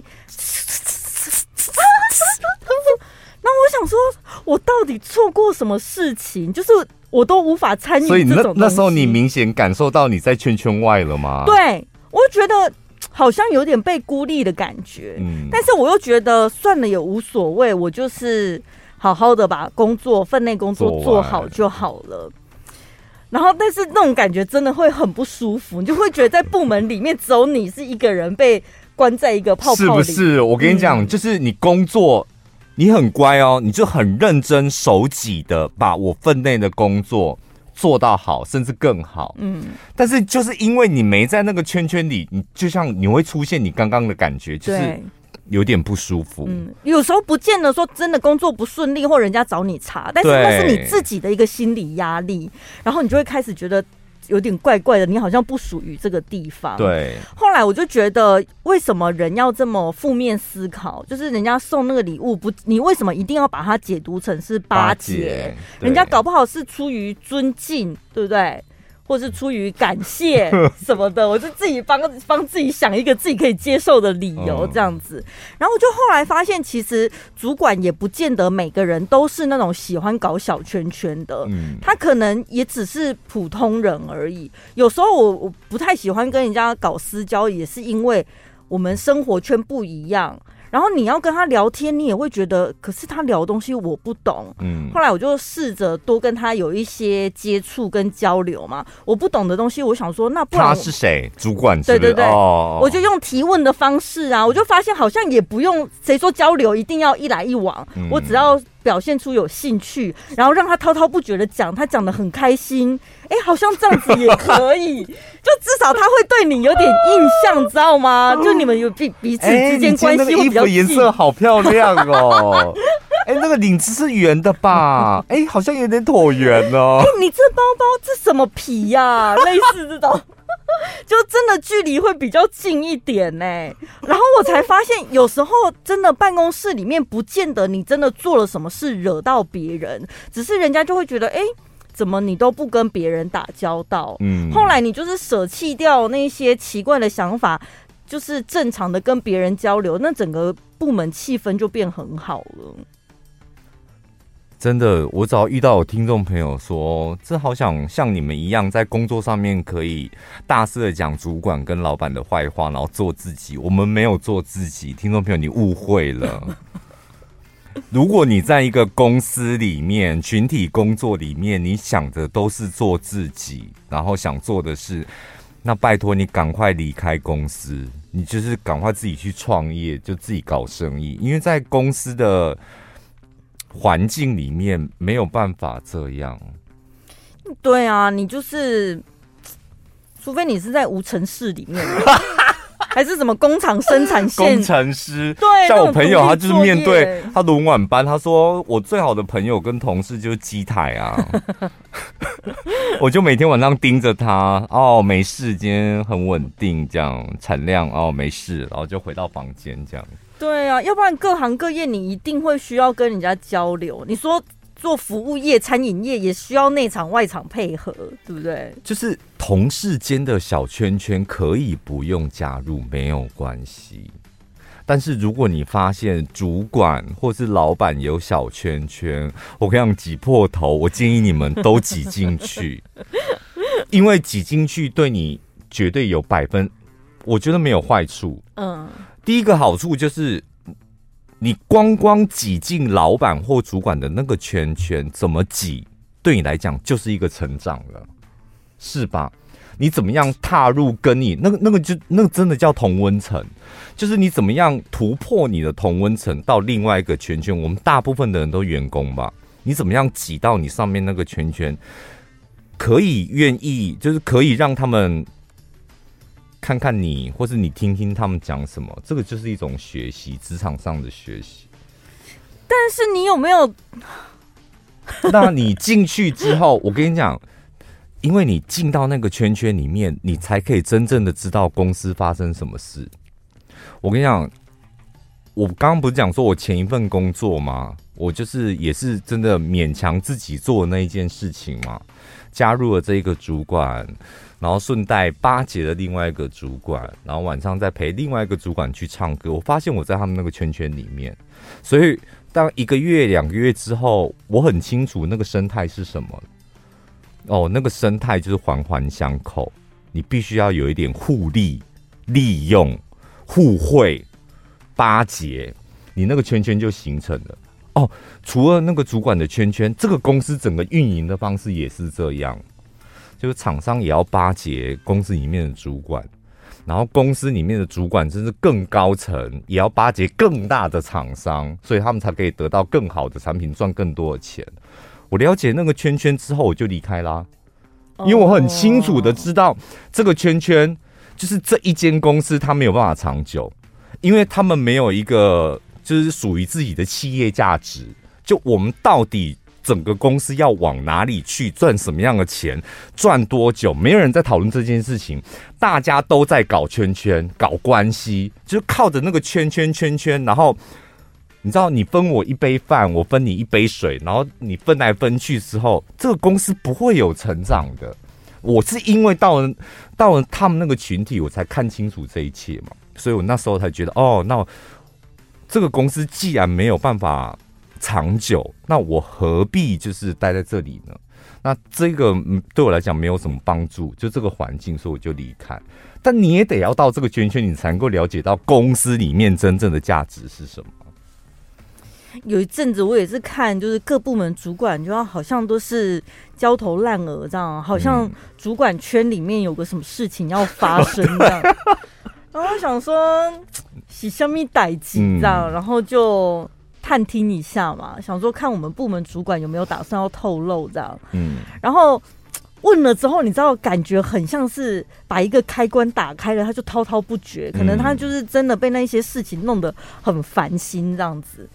[3.41, 3.97] 那我想说，
[4.45, 6.53] 我到底错过什么事情？
[6.53, 6.71] 就是
[7.09, 8.05] 我都无法参与。
[8.05, 11.45] 所以那那时候你明显感受到你在圈圈外了吗？
[11.47, 11.87] 对。
[12.13, 12.71] 我就觉得
[13.09, 18.61] 好像有点被孤立的感觉，嗯，但是我又觉得算了也无所谓，我就是
[18.99, 22.29] 好好的把工作分内工作做好就好了。
[23.31, 28.63] 然后但是那种感觉真的会很不舒服，你就会觉得在部门里面只有你是一个人被
[28.95, 30.03] 关在一个泡泡里。
[30.03, 30.41] 是不是？
[30.41, 32.27] 我跟你讲，嗯、就是你工作，
[32.75, 37.39] 你很乖哦，你就很认真守己的把我分内的工作
[37.73, 39.35] 做到好，甚至更好。
[39.37, 39.63] 嗯，
[39.95, 44.99] 但是就是因为你没在那个圈圈里，你就像你会出现你刚刚的感觉，就是。
[45.49, 46.45] 有点不舒服。
[46.47, 52.49] 嗯，有时候不见得说真的工作不顺利或人家找你茬，但是那是你自己的一个心理压力，
[52.81, 53.83] 然后你就会开始觉得
[54.27, 56.77] 有点怪怪的，你好像不属于这个地方。
[56.77, 57.15] 对。
[57.35, 61.03] 后来我就觉得，为什么人要这么负面思考？
[61.05, 65.55] 就是人家送那个礼物不，你为什么一定要把它解读成是巴结？
[65.79, 68.63] 人家搞不好是出于尊敬，对不对？
[69.05, 70.49] 或是出于感谢
[70.83, 75.23] 什么的，我就自己帮帮自己想一个自己可以接受的理由，这样子。
[75.57, 81.47] 然后我就后来发现，其实主管也不见得每个人都是那种喜欢搞小圈圈的，
[81.81, 84.49] 他可能也只是普通人而已。
[84.75, 88.25] 有时候我我不太喜欢跟人家搞私交，也是因为
[88.67, 90.39] 我们生活圈不一样。
[90.73, 94.51] 然后你要跟他聊天，你也会觉得，可是他聊的东西我不懂。
[94.59, 98.83] 嗯，后来我就试着多跟他有一些接触跟交流嘛。
[99.05, 101.31] 我不懂的东西，我想说，那不然他是谁？
[101.37, 101.99] 主管是不是？
[101.99, 108.59] 对对对，哦，我就用提问的方式啊，我就发现好像也不用谁说交流一定要一来一往，嗯，我只要。
[108.83, 112.99] 表现出有兴趣，然后让他滔滔不绝的讲，他讲得很开心。
[113.29, 115.03] 哎，好像这样子也可以，
[115.41, 118.35] 就至少他会对你有点印象，知道吗？
[118.43, 120.75] 就你们有彼彼此之间关系会比较近。
[120.75, 122.73] 衣服颜色好漂亮哦！
[123.25, 125.23] 哎，那个领子是圆的吧？
[125.29, 127.01] 哎，好像有点椭圆哦。
[127.01, 129.35] 哎，你这包包这什么皮呀、啊？
[129.45, 130.19] 类似这种。
[131.05, 133.45] 就真的距离会比较近一点呢，
[134.01, 135.49] 然后我才发现，有时候
[135.83, 141.41] 真的办公室里面不见得你真的做了什么事惹到别人，只是人家就会觉得，哎，
[141.93, 144.15] 怎么你都不跟别人打交道？
[144.19, 147.61] 嗯，后来你就是舍弃掉那些奇怪的想法，
[148.05, 152.75] 就是正常的跟别人交流，那整个部门气氛就变很好了。
[154.63, 160.09] 真的，我只要遇到有听众朋友说，这好想像你们一样，在工作上面可以
[160.47, 163.57] 大肆的讲主管跟老板的坏话，然后做自己。
[163.57, 166.57] 我们没有做自己，听众朋友，你误会了。
[167.91, 175.05] 如果你在一个公司里面，群体工作里面，你想的都是做自己，然后想做的事，
[175.61, 182.57] 那拜托你赶快离开公司，你就是赶快自己去创业，就自己搞生意，因为在公司的。
[183.73, 186.39] 环境里面没有办法这样。
[187.61, 189.01] 对啊，你就是，
[190.23, 191.83] 除非你是在无尘室里面，
[192.89, 195.33] 还是什么工厂生产线工程师。
[195.33, 201.27] 对，像我朋友，他就是面对他轮晚班，他说我最好的朋友跟同事就是机台啊，
[203.01, 210.05] 我就每天晚上盯着他，哦，没事，今天很稳定，这样产量哦没事，然后就回到房间这样。
[210.39, 214.03] 对啊，要不然各行各业你一定会需要跟人家交流。
[214.07, 214.43] 你说
[214.75, 217.93] 做服务业、餐饮业也需要内场外场配合，
[218.25, 218.73] 对不对？
[218.83, 224.11] 就是同事间的小圈圈可以不用加入，没有关系。
[224.85, 232.83] 但是如果你发现主管或是老板有小圈圈，我跟你讲，挤破头，我建议你们都挤进去，
[233.91, 235.39] 因为挤进去对你
[235.71, 236.69] 绝对有百分，
[237.23, 238.43] 我觉得没有坏处。
[238.55, 238.89] 嗯。
[239.25, 240.43] 第一个好处就是，
[241.39, 245.87] 你光光挤进老板或主管的那个圈圈，怎么挤，
[246.21, 248.05] 对你来讲就是一个成长了，
[248.77, 249.31] 是吧？
[249.77, 253.41] 你怎么样踏入跟你那个那个就那个真的叫同温层，
[253.95, 257.57] 就是你怎么样突破你的同温层到另外一个圈圈。
[257.57, 259.33] 我们大部分的人都员工吧，
[259.63, 261.75] 你怎么样挤到你上面那个圈圈，
[262.77, 265.25] 可以愿意，就是可以让他们。
[266.63, 271.67] 看看你，或是你听听他们讲什么，这个就是一种学习，职场上的学习。
[272.65, 273.75] 但是你有没有？
[275.29, 277.37] 那你进去之后，我跟你讲，
[278.21, 283.05] 因为你进到那个圈圈里面，你才可以真正的知道公司发生什么事。
[283.99, 284.49] 我跟你讲，
[285.53, 287.93] 我刚刚不是讲说我前一份工作吗？
[288.15, 291.99] 我就是也是真的勉强自己做那一件事情嘛，
[292.53, 294.07] 加入了这个主管。
[294.63, 299.51] 然后顺带巴结了另外一个主管，然后晚上再陪另外一个主管去唱歌。
[299.51, 301.35] 我发现我在他们那个圈圈里面，
[301.81, 302.17] 所以
[302.53, 306.43] 当一个月、两个月之后，我很清楚那个生态是什么。
[307.47, 309.69] 哦，那个生态就是环环相扣，
[310.13, 311.83] 你必须要有一点互利、
[312.27, 312.97] 利用、
[313.45, 314.23] 互惠、
[314.95, 315.73] 巴结，
[316.13, 317.57] 你那个圈圈就形成了。
[317.95, 318.09] 哦，
[318.43, 322.57] 除了那个主管的圈圈，这个公司整个运营的方式也是这样。
[323.43, 326.25] 就是厂商也要巴结公司里面的主管，
[326.85, 334.65] 然后公司里面的主管甚至更高层也要巴结更大的厂商，所以他们才可以得到更好的产品，赚更多的钱。
[335.27, 337.45] 我了解那个圈圈之后，我就离开啦，
[338.19, 339.75] 因为我很清楚的知道
[340.09, 340.95] 这个圈圈
[341.35, 343.69] 就是这一间公司，它没有办法长久，
[344.21, 348.07] 因为他们没有一个就是属于自己的企业价值。
[348.45, 352.81] 就我们到底整个公司要往哪里去，赚什么样的钱，
[353.17, 353.93] 赚多久？
[353.93, 355.41] 没有人在讨论这件事情，
[355.77, 360.43] 大家都在搞圈圈、搞关系，就是靠着那个圈圈圈圈。
[360.45, 360.75] 然后
[361.61, 368.15] 你知道，你分我一杯饭，我分你一杯水，然后你分来分去之后，这个公司不会有成长的。
[368.61, 369.69] 我是因为到了
[370.15, 374.65] 到了他们那个群体，我才看清楚这一切嘛，所以我那时候才觉得，哦，那
[375.67, 377.59] 这个公司既然没有办法。
[378.03, 381.15] 长久，那我何必就是待在这里呢？
[381.61, 382.35] 那这个
[382.75, 385.81] 对我来讲没有什么帮助，就这个环境，所以我就离开。
[386.21, 390.87] 但你也得要到这个圈圈，你才能够了解到公司里面真正的价值是什么。
[392.43, 396.21] 有一阵子我也是看，就是各部门主管就要好像都是
[396.57, 401.61] 焦头烂额这样，好像主管圈里面有个什么事情要发生这样。
[402.51, 403.49] 然后我想说，
[404.11, 406.69] 是什么代志这样，然后就。
[407.03, 412.19] 探听一下嘛，想说看我们部门主管有没有打算要透露这样，嗯，然后
[412.81, 421.69] 问了之后，你知道感觉很像是把一个开关打开了，他就滔滔不绝，可能他就是真的被那些事情弄得很烦心这样子。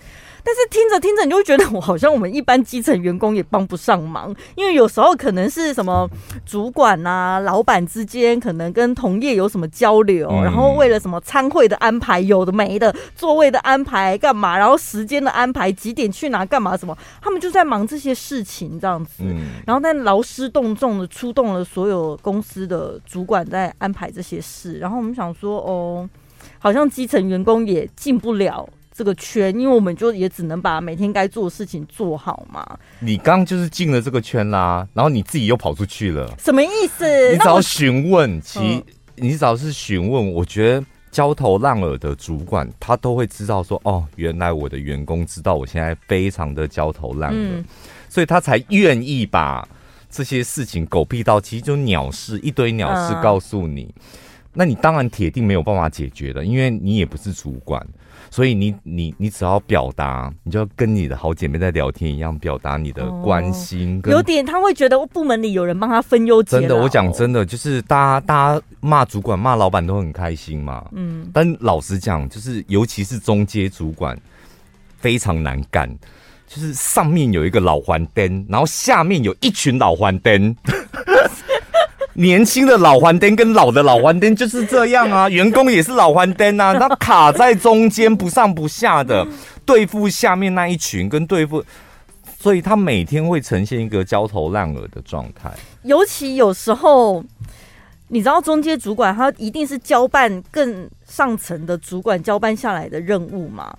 [0.49, 6.09] 但是听着听着，你就会觉得我好像我们一般基层员工也帮不上忙，因为有时候可能是什么
[6.47, 19.23] 主管啊、老板之间可能跟同业有什么交流，然后为了什么参会的安排，有的没的，座位的安排干嘛，然后时间的安排，几点去哪干嘛什么，他们就在忙这些事情这样子，
[19.67, 26.09] 然后但劳师动众的出动了所有公司的主管在安排这些事，然后我们想说，哦，
[26.59, 28.67] 好像基层员工也进不了。
[28.99, 32.67] 这个圈，因为我们就也只能把每天该做的事情做好嘛。
[32.99, 37.07] 你刚就是进了这个圈啦，然后你自己又跑出去了，什么意思？
[37.31, 38.83] 你只要询问，其实
[39.15, 47.65] 你只要是询问，我觉得焦头烂额的主管他都会知道说，哦，原来我的员工知道我现在非常的焦头烂额，嗯、
[48.09, 49.65] 所以他才愿意把
[50.11, 53.83] 这些事情狗屁到，其实就鸟事一堆鸟事告诉你。
[53.83, 54.03] 嗯、
[54.55, 57.87] 那你当然铁定没有办法解决的，因为你也不是主管。
[58.31, 64.01] 所以你你你只要表达，你就要跟你的好姐妹在聊天一样，表达你的关心。
[64.07, 66.43] 有点他会觉得部门里有人帮他分忧。
[66.43, 70.85] 真的，我讲真的，就是大家大家骂主管骂老板都很开心嘛。
[70.93, 71.29] 嗯。
[71.33, 74.19] 但老实讲，就是尤其是中阶主管
[74.99, 75.89] 非常难干，
[76.47, 80.55] 就是上面有一个老黄灯，然后下面有一群老黄灯。
[82.15, 89.27] 年轻的老黄灯跟老的老黄灯就是这样啊， 员工也是老黄灯啊， 他卡在中间不上不下的
[89.65, 91.63] 对付下面那一群，跟对付，
[92.39, 95.53] 所以他每天会呈现一个焦头烂额的状态。
[95.83, 97.23] 尤其有时候，
[98.09, 103.73] 你知道中阶主管他一定是交办更上层的主管交办下来的任务嘛，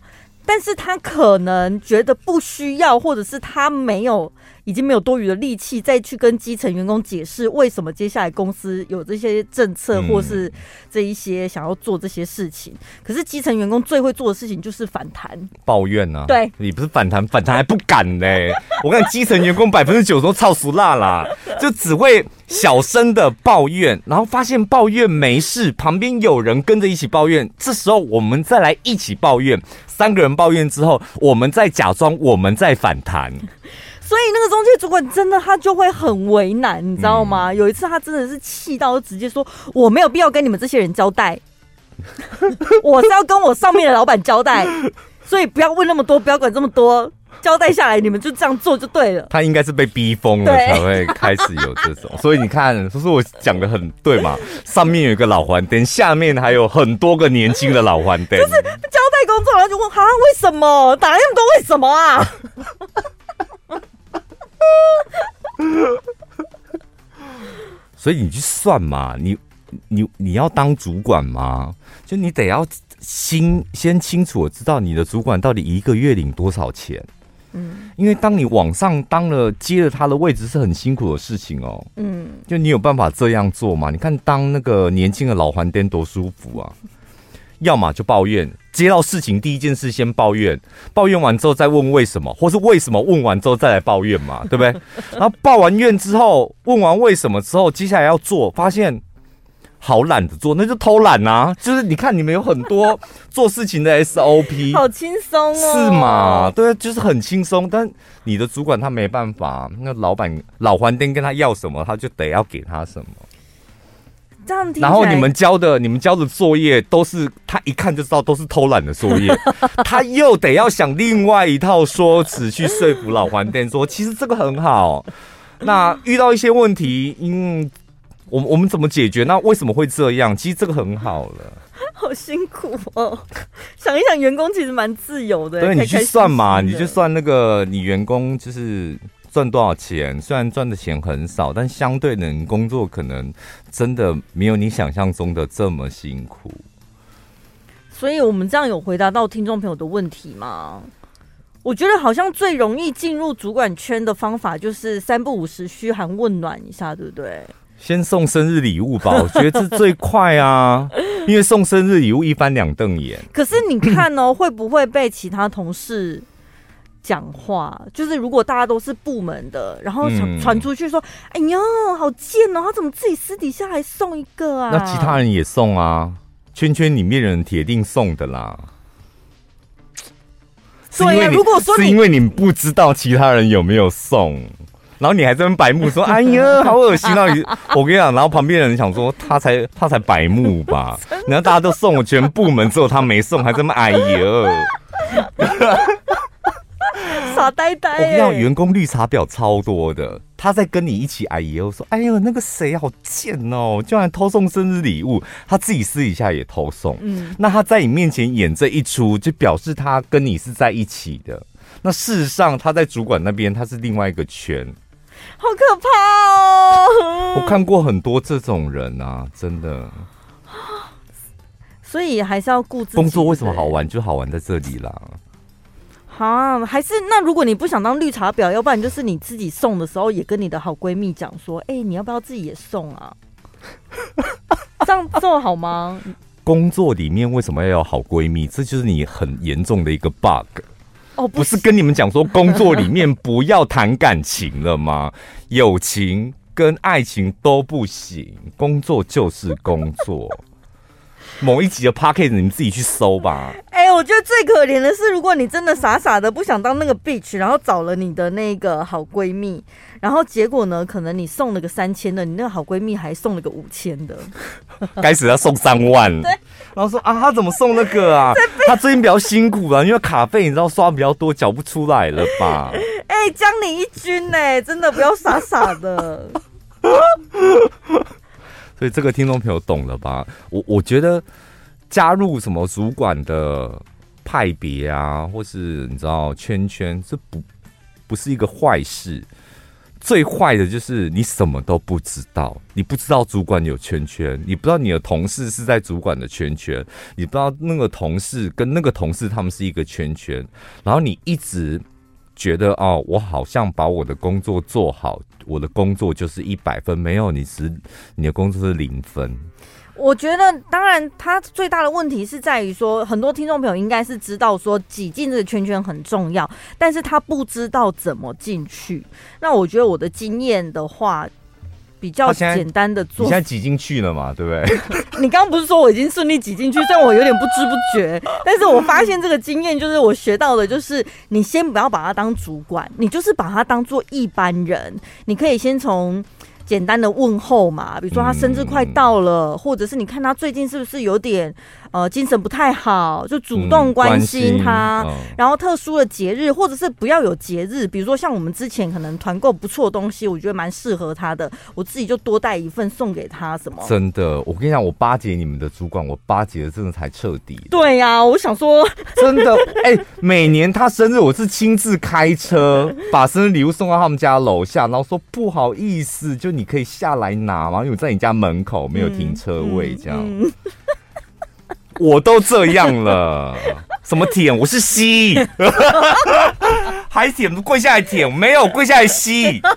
[0.50, 4.32] 但是他可能觉得不需要，或者是他没有。
[4.66, 10.52] 已经没有多余的力气再去跟基层员工解释为什么接下来公司有这些政策，或是
[10.92, 12.72] 这一些想要做这些事情。
[13.02, 15.32] 可是基层员工最会做的事情就是反弹、
[15.66, 16.26] 抱怨呢、啊。
[16.28, 18.28] 对，你不是反弹，反弹还不敢呢。
[18.84, 21.26] 我看基层员工百分之九十都操俗辣啦，
[21.60, 29.60] 就只会小声的抱怨，然后发现抱怨没事，旁边有人跟着一起抱怨，这时候我们再来一起抱怨，
[30.00, 33.30] 三个人抱怨之后，我们再假装我们在反弹。
[34.00, 37.52] 所以那个中介主管真的他就会很为难，你知道吗？
[37.52, 41.38] 嗯、有一次他真的是气到直接说：“我没有必要跟你们这些人交代，
[42.82, 44.66] 我是要跟我上面的老板交代，
[45.26, 52.12] 所以不要问那么多，不要管这么多，交代下来你们就这样做就对了。”他应该是被逼疯了才会开始有这种。
[52.22, 54.38] 所以你看，说是我讲的很对嘛？
[54.66, 61.44] 上面有一个老黄灯，下面还有很多个年轻的老黄灯，就是交代工作，然后就问：“啊，为什么打那么多？
[61.56, 62.28] 为什么啊？”
[67.96, 69.38] 所以你去算嘛，你
[69.90, 71.74] 你你要当主管吗？
[72.06, 72.66] 就你得要
[73.00, 77.04] 心先清楚，我知道你的主管到底一个月领多少钱。
[77.54, 81.86] 嗯，因为当你往上当了，接了他的位置是很辛苦的事情哦。
[81.96, 83.90] 嗯，就你有办法这样做吗？
[83.90, 86.72] 你看当那个年轻的老黄颠多舒服啊！
[87.60, 90.58] 要么就抱怨，接到事情第一件事先抱怨，
[90.94, 94.74] 抱怨完之后再问为什么，或是为什么问完之后再来抱怨嘛，对不对？
[95.12, 99.02] 然后抱完怨之后，问完为什么之后，接下来要做，发现。
[99.82, 101.56] 好懒得做，那就偷懒啊！
[101.62, 103.00] 就是你看，你们有很多
[103.32, 106.52] 做事情的 SOP，好轻松哦，是嘛？
[106.54, 107.68] 对，就是很轻松。
[107.70, 107.90] 但
[108.26, 113.06] 你的主管他没办法，那老板老黄丁跟他要什么，他就得要给他什么。
[114.46, 114.82] 这样听。
[114.82, 119.34] 然后你们交的，你们交的作业都是他一看就知道都是偷懒的作业，
[119.86, 125.06] 他又得要想另外一套说辞去说服老黄丁说，其实这个很好。
[125.62, 127.72] 那遇到一些问题，嗯。
[128.30, 129.24] 我我们怎么解决？
[129.24, 130.36] 那为什么会这样？
[130.36, 131.54] 其实这个很好了。
[131.94, 133.18] 好辛苦哦！
[133.78, 135.62] 想一想，员工其实蛮自由的。
[135.62, 138.98] 对，你去算嘛，你就算那个你员工就是
[139.32, 143.34] 赚多少钱，虽然赚的钱很少，但相对的，你工作可能
[143.72, 146.52] 真的没有你想象中的这么辛苦。
[147.92, 150.82] 所以我们这样有回答到听众朋友的问题吗？
[151.62, 157.46] 我觉得好像最容易进入主管圈的方法就是三不五时嘘寒问暖一下，对不对？
[157.80, 160.88] 先送生日礼物吧， 我觉得这最快啊，
[161.28, 163.20] 因为送生日礼物一翻两瞪眼。
[163.32, 166.22] 可是你看哦， 会不会被其他同事
[167.02, 167.82] 讲话？
[167.94, 171.60] 就是如果大家都是部门的，然后传传出去说：“哎呦，
[171.98, 176.12] 好贱哦，他怎么自己私底下还送一个啊？”那其他人也送啊，
[176.54, 178.58] 圈圈里面人铁定送的啦。
[180.98, 184.44] 对呀，如果说是因为你们不知道其他人有没有送。
[185.00, 187.42] 然后你还在那白目说：“哎呀，好恶心啊！”你
[187.74, 193.98] 我跟你讲，然后旁边的人想说：“他才他才白目吧？”然后大家都送我全部门，之后他没送，还这么哎呀，
[197.36, 197.94] 傻呆呆。
[197.94, 211.42] 我跟你讲，员工绿茶婊超多的，他在跟你一起哎呀，我说：“哎呦，那个谁好贱哦，居然偷送生日礼物，他自己私底下也偷送。”嗯，那他在你面前演这一出，就表示他跟你是在一起的。
[211.82, 214.68] 那事实上，他在主管那边，他是另外一个圈。
[215.42, 215.88] 好可怕
[216.36, 217.36] 哦！
[217.38, 219.90] 我看过很多这种人啊，真的。
[221.82, 222.98] 所以还是要顾自己。
[222.98, 223.88] 工作为什么好玩？
[223.88, 224.94] 就好玩在这里啦。
[226.08, 233.16] 好，还是那如果你不想当绿茶婊，要不然就是你自己送的时候，也跟你的好闺蜜讲说：“哎、欸，你要不要自己也送啊？”
[234.86, 236.00] 这样做好吗？
[236.44, 238.46] 工作里面为什么要有好闺蜜？
[238.46, 240.62] 这就是你很严重的一个 bug。
[241.20, 245.12] 哦，不是跟你们讲说工作里面 不要谈感情了吗？
[245.50, 250.30] 友情跟爱情都不行，工作就是工作。
[251.42, 253.54] 某一集的 podcast 你们自己去搜吧。
[253.94, 259.64] 我觉得最可怜的是，如果你真的傻傻的不想当那个 bitch，然后找了你的那个好闺蜜，
[260.00, 264.18] 然后结果呢，可能你送了个三千的，你那个好闺蜜还送了个五千的，
[265.02, 266.10] 该死要送三万。
[266.22, 266.30] 对，
[266.76, 268.34] 然后说啊，他怎么送那个啊？
[268.68, 272.72] 他最近比较辛苦啊，因为卡费你知道刷比较多，缴不出来了吧？
[273.08, 276.30] 哎、欸，将你一军呢、欸，真的不要傻傻的。
[278.78, 280.26] 所以这个听众朋友懂了吧？
[280.50, 281.22] 我我觉得
[281.90, 283.82] 加入什么主管的
[284.24, 287.44] 派别啊，或是你知道圈圈，这不
[288.08, 289.24] 不是一个坏事。
[290.00, 296.86] 最坏的就是你什么都不知道，你不知道主管有圈圈，你不知道你的同事是在主管的圈圈，
[297.18, 300.46] 你不知道那个同事跟那个同事他们是一个圈圈，
[300.86, 301.82] 然后你一直
[302.34, 305.22] 觉得哦，我好像把我的工作做好。
[305.46, 307.74] 我的工作就是一百分，没有你是
[308.14, 309.36] 你的工作是零分。
[310.00, 319.06] 我觉得，当然，他最大的问题是在于说，很多听众朋友应该是知道说挤进这个圈圈很重要，但是他不知道怎么进去。
[319.42, 321.28] 那我觉得我的经验的话。
[322.02, 324.34] 比较简单的做，你现在挤进去了嘛？
[324.34, 324.80] 对不对？
[325.20, 334.96] 你刚刚不是说我已经顺利挤进去，虽然我有点不知不觉，但是我发现这个经验就是我学到的，就是你先不要把他当主管，你就是把他当做一般人，
[335.26, 336.24] 你可以先从
[336.70, 341.52] 简单的问候嘛，比如说他生日快到了，或者是你看他最近是不是有点。
[341.92, 345.04] 呃，精神不太好，就主动关心他。
[345.08, 353.58] 嗯、然后特殊的节日，或者是不要有节日，比如说像我们之前可能团购不错的东西，我觉得蛮适合他的，我自己就多带一份送给他。
[353.58, 353.84] 什么？
[353.88, 357.60] 真的，我跟你讲，我巴结你们的主管，我巴结的真的才彻底。
[357.70, 367.80] 对呀、啊，我想说， 真的，哎、欸，每年他生日，我是亲自开车把生日礼物送到他们家楼下，然后说不好意思，就你可以下来拿吗？
[367.80, 370.20] 因为我在你家门口没有停车位，这样。
[370.20, 370.52] 嗯嗯
[372.00, 373.56] 我都这样了，
[374.04, 374.58] 什么舔？
[374.58, 375.38] 我是吸，
[377.10, 377.54] 还舔？
[377.54, 378.34] 不跪下来舔？
[378.34, 379.62] 没有跪下来吸。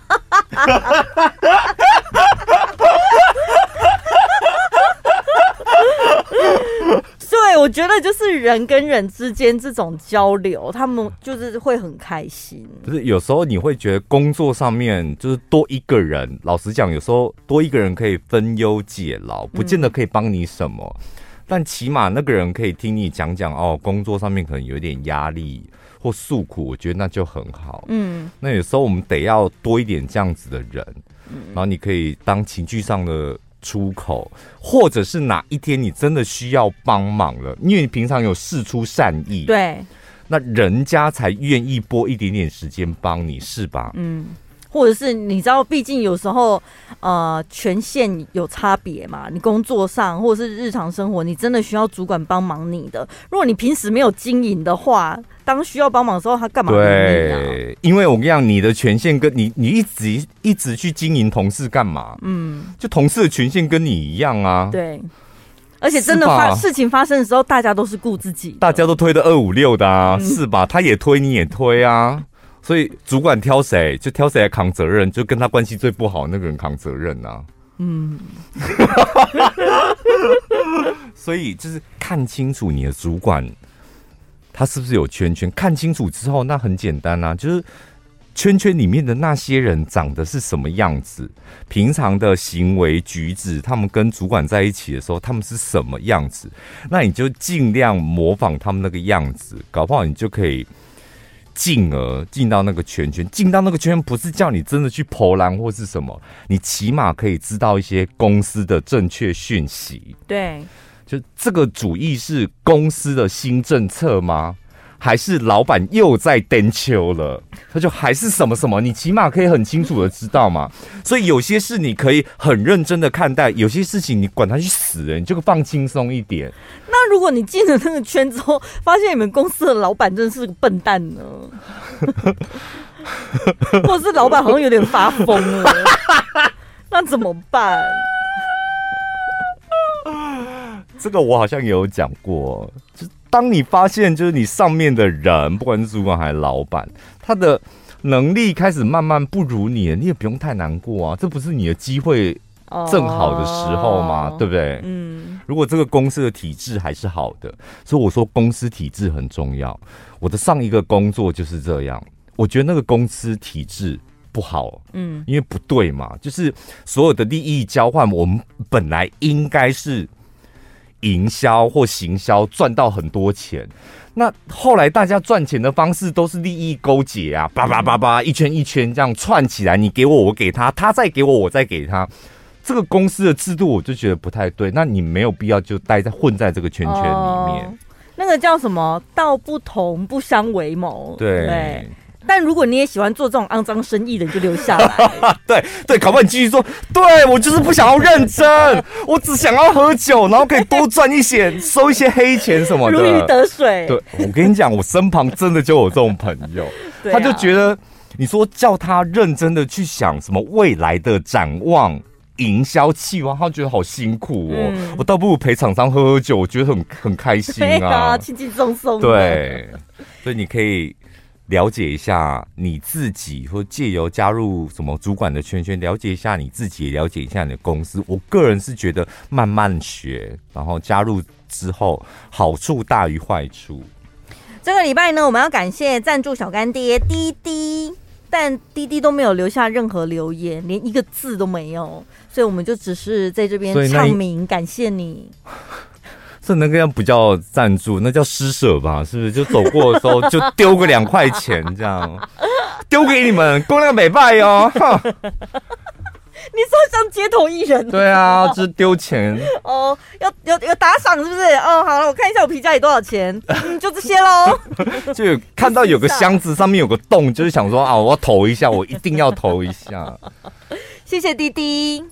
[7.31, 12.67] 对，我觉得就是人跟人之间这种交流，他们就是会很开心。
[12.85, 21.03] 不是有时候你会觉得工作上面就是多一个人，老实讲，有时候多一个人可以分忧解劳，不见得可以帮你什么，嗯、
[21.53, 25.63] 但起码那个人可以听你讲讲哦，工作上面可能有点压力
[26.01, 27.85] 或诉苦，我觉得那就很好。
[27.89, 30.87] 嗯，那有时候我们得要多一点这样子的人，
[31.49, 33.39] 然后你可以当情绪上的。
[33.65, 34.29] 出口，
[34.61, 39.79] 或者是哪一天你真的需要帮忙了，因为你平常有事出善意，对，
[40.27, 43.93] 那人家才愿意拨一点点时间帮你，是吧？
[43.95, 44.25] 嗯。
[44.73, 46.61] 或者是你知道，毕竟有时候，
[47.01, 49.29] 呃，权限有差别嘛。
[49.31, 53.07] 你工作上或者是日常生活，你真的需要主管帮忙你的。
[53.31, 56.73] 如果你平时没有经营的话，当需要帮忙的时候，他干嘛？
[56.73, 62.17] 对，因为我跟你讲，你的权限跟你，你一直一直去经营同事干嘛？
[62.23, 64.71] 嗯，就同事的权限跟你一样啊。
[64.73, 64.99] 对，
[65.81, 70.65] 而且真的发事情发生的时候，大家都是顾自己，大家都推的二五六的啊，嗯、是吧？
[70.65, 72.23] 他也推，你也推啊。
[72.63, 77.45] 所以主管挑谁，就挑谁来扛责任，就跟他关系最不好那个人扛责任呐、啊。
[77.79, 78.21] 嗯，
[81.13, 83.45] 所以就是看清楚你的主管，
[84.53, 85.51] 他是不是有圈圈？
[85.51, 87.65] 看清楚之后，那很简单啊，就是
[88.37, 91.29] 圈圈里面的那些人长得是什么样子，
[91.69, 96.49] 平常的行为举止，他们跟主管在一起的时候，他们是什么样子？
[96.89, 100.65] 那你就尽量模仿他们那个样子，搞不好你就可以。
[101.55, 110.17] 进而进到那个圈圈，进到那个圈圈不是叫你真的去投篮或是什么，你起码可以知道一些公司的正确讯息。
[110.27, 110.65] 对，
[111.07, 114.57] 就这个主意是公司的新政策吗？
[115.05, 117.43] 还是老板又在登秋了？
[117.73, 120.71] 他就还是什么什么，你起码可以很清楚的知道嘛。
[121.05, 126.53] 所以有些事你可以很认真的看待，有些事情你管他去死了，你就放轻松一点。
[126.87, 131.21] 那如果你进了那个圈之后，发现你们公司的老板真的是个笨蛋呢？
[133.83, 135.69] 或者是老板好像有点发疯了？
[136.89, 137.83] 那怎么办？
[140.97, 143.05] 这个我好像也有讲过，就。
[143.33, 146.87] 当你发现，就是你上面的人，不管是主管还是老板，
[147.19, 147.59] 他的
[148.03, 151.17] 能力开始慢慢不如你，你也不用太难过啊。
[151.19, 152.39] 这不是你的机会
[152.91, 154.81] 正好的时候吗？Oh, 对不对？
[154.85, 155.41] 嗯。
[155.47, 157.51] 如果这个公司的体制还是好的，
[157.87, 159.81] 所以我说公司体制很重要。
[160.21, 162.05] 我的上一个工作就是这样，
[162.37, 163.99] 我觉得那个公司体制
[164.31, 166.53] 不好，嗯，因为不对嘛，就是
[166.85, 170.07] 所有的利益交换，我们本来应该是。
[171.03, 173.65] 营销或行销赚到很多钱，
[174.15, 182.09] 那后来大家赚钱的方式都是利益勾结啊，叭叭叭叭，一圈一圈这样串起来，你给我，我给他，他再给我，我再给他。
[182.65, 187.65] 这个公司的制度我就觉得不太对，那你没有必要就待在混在这个圈圈里面。
[187.67, 187.75] 哦，
[188.17, 189.03] 那个叫什么？
[189.15, 191.17] 道不同不相为谋。
[191.19, 191.47] 对。
[191.47, 191.89] 对
[192.27, 195.11] 但如果你也喜欢做这种肮脏生意的，你就留下来。
[195.47, 196.65] 对对，搞不好你继续说。
[196.93, 198.47] 对，我就是不想要认真，
[199.07, 202.99] 我只想要喝酒，然后可以多赚一些，收一些黑钱什么的。
[202.99, 203.87] 如鱼得水。
[203.87, 206.67] 对，我跟你讲，我身旁真的就有这种朋友，
[207.11, 207.77] 他就觉得
[208.17, 212.01] 你说叫他认真的去想什么未来的展望、
[212.37, 214.57] 营销企划，他觉得好辛苦哦。
[214.75, 219.01] 嗯、我倒不如陪厂商喝喝酒，我觉得很很开心啊，轻轻松松。
[219.01, 219.69] 对，
[220.23, 220.95] 所以你可以。
[221.53, 228.03] 了解一下你自己，或借由加入什么主管的圈圈，了解一下你自己，了解一下你的公司。
[228.07, 233.83] 我个人是觉得慢慢学，然后加入之后好处大于坏处。
[234.63, 237.93] 这个礼拜呢，我们要感谢赞助小干爹滴滴，
[238.31, 245.31] 但滴滴都没有留下任何留言，连一个字都没有，所以我们就只是在这边唱名感谢你。
[246.45, 249.05] 这那个样不叫赞助，那叫施舍吧？
[249.05, 249.33] 是不是？
[249.33, 252.29] 就走过的时候就丢个两块钱这样，
[252.91, 254.71] 丢给你们，供量美拜哦。
[256.53, 257.89] 你说像街头艺人？
[257.89, 259.97] 对啊，就是丢钱 哦。
[260.19, 261.41] 要有有打赏是不是？
[261.59, 263.41] 哦，好了，我看一下我皮夹里多少钱。
[263.47, 264.59] 嗯，就这些喽。
[265.15, 270.13] 就有看到有个箱子上面有个洞，就是想说啊，我要投一下，我一定要投一下。
[271.05, 272.05] 谢谢滴滴。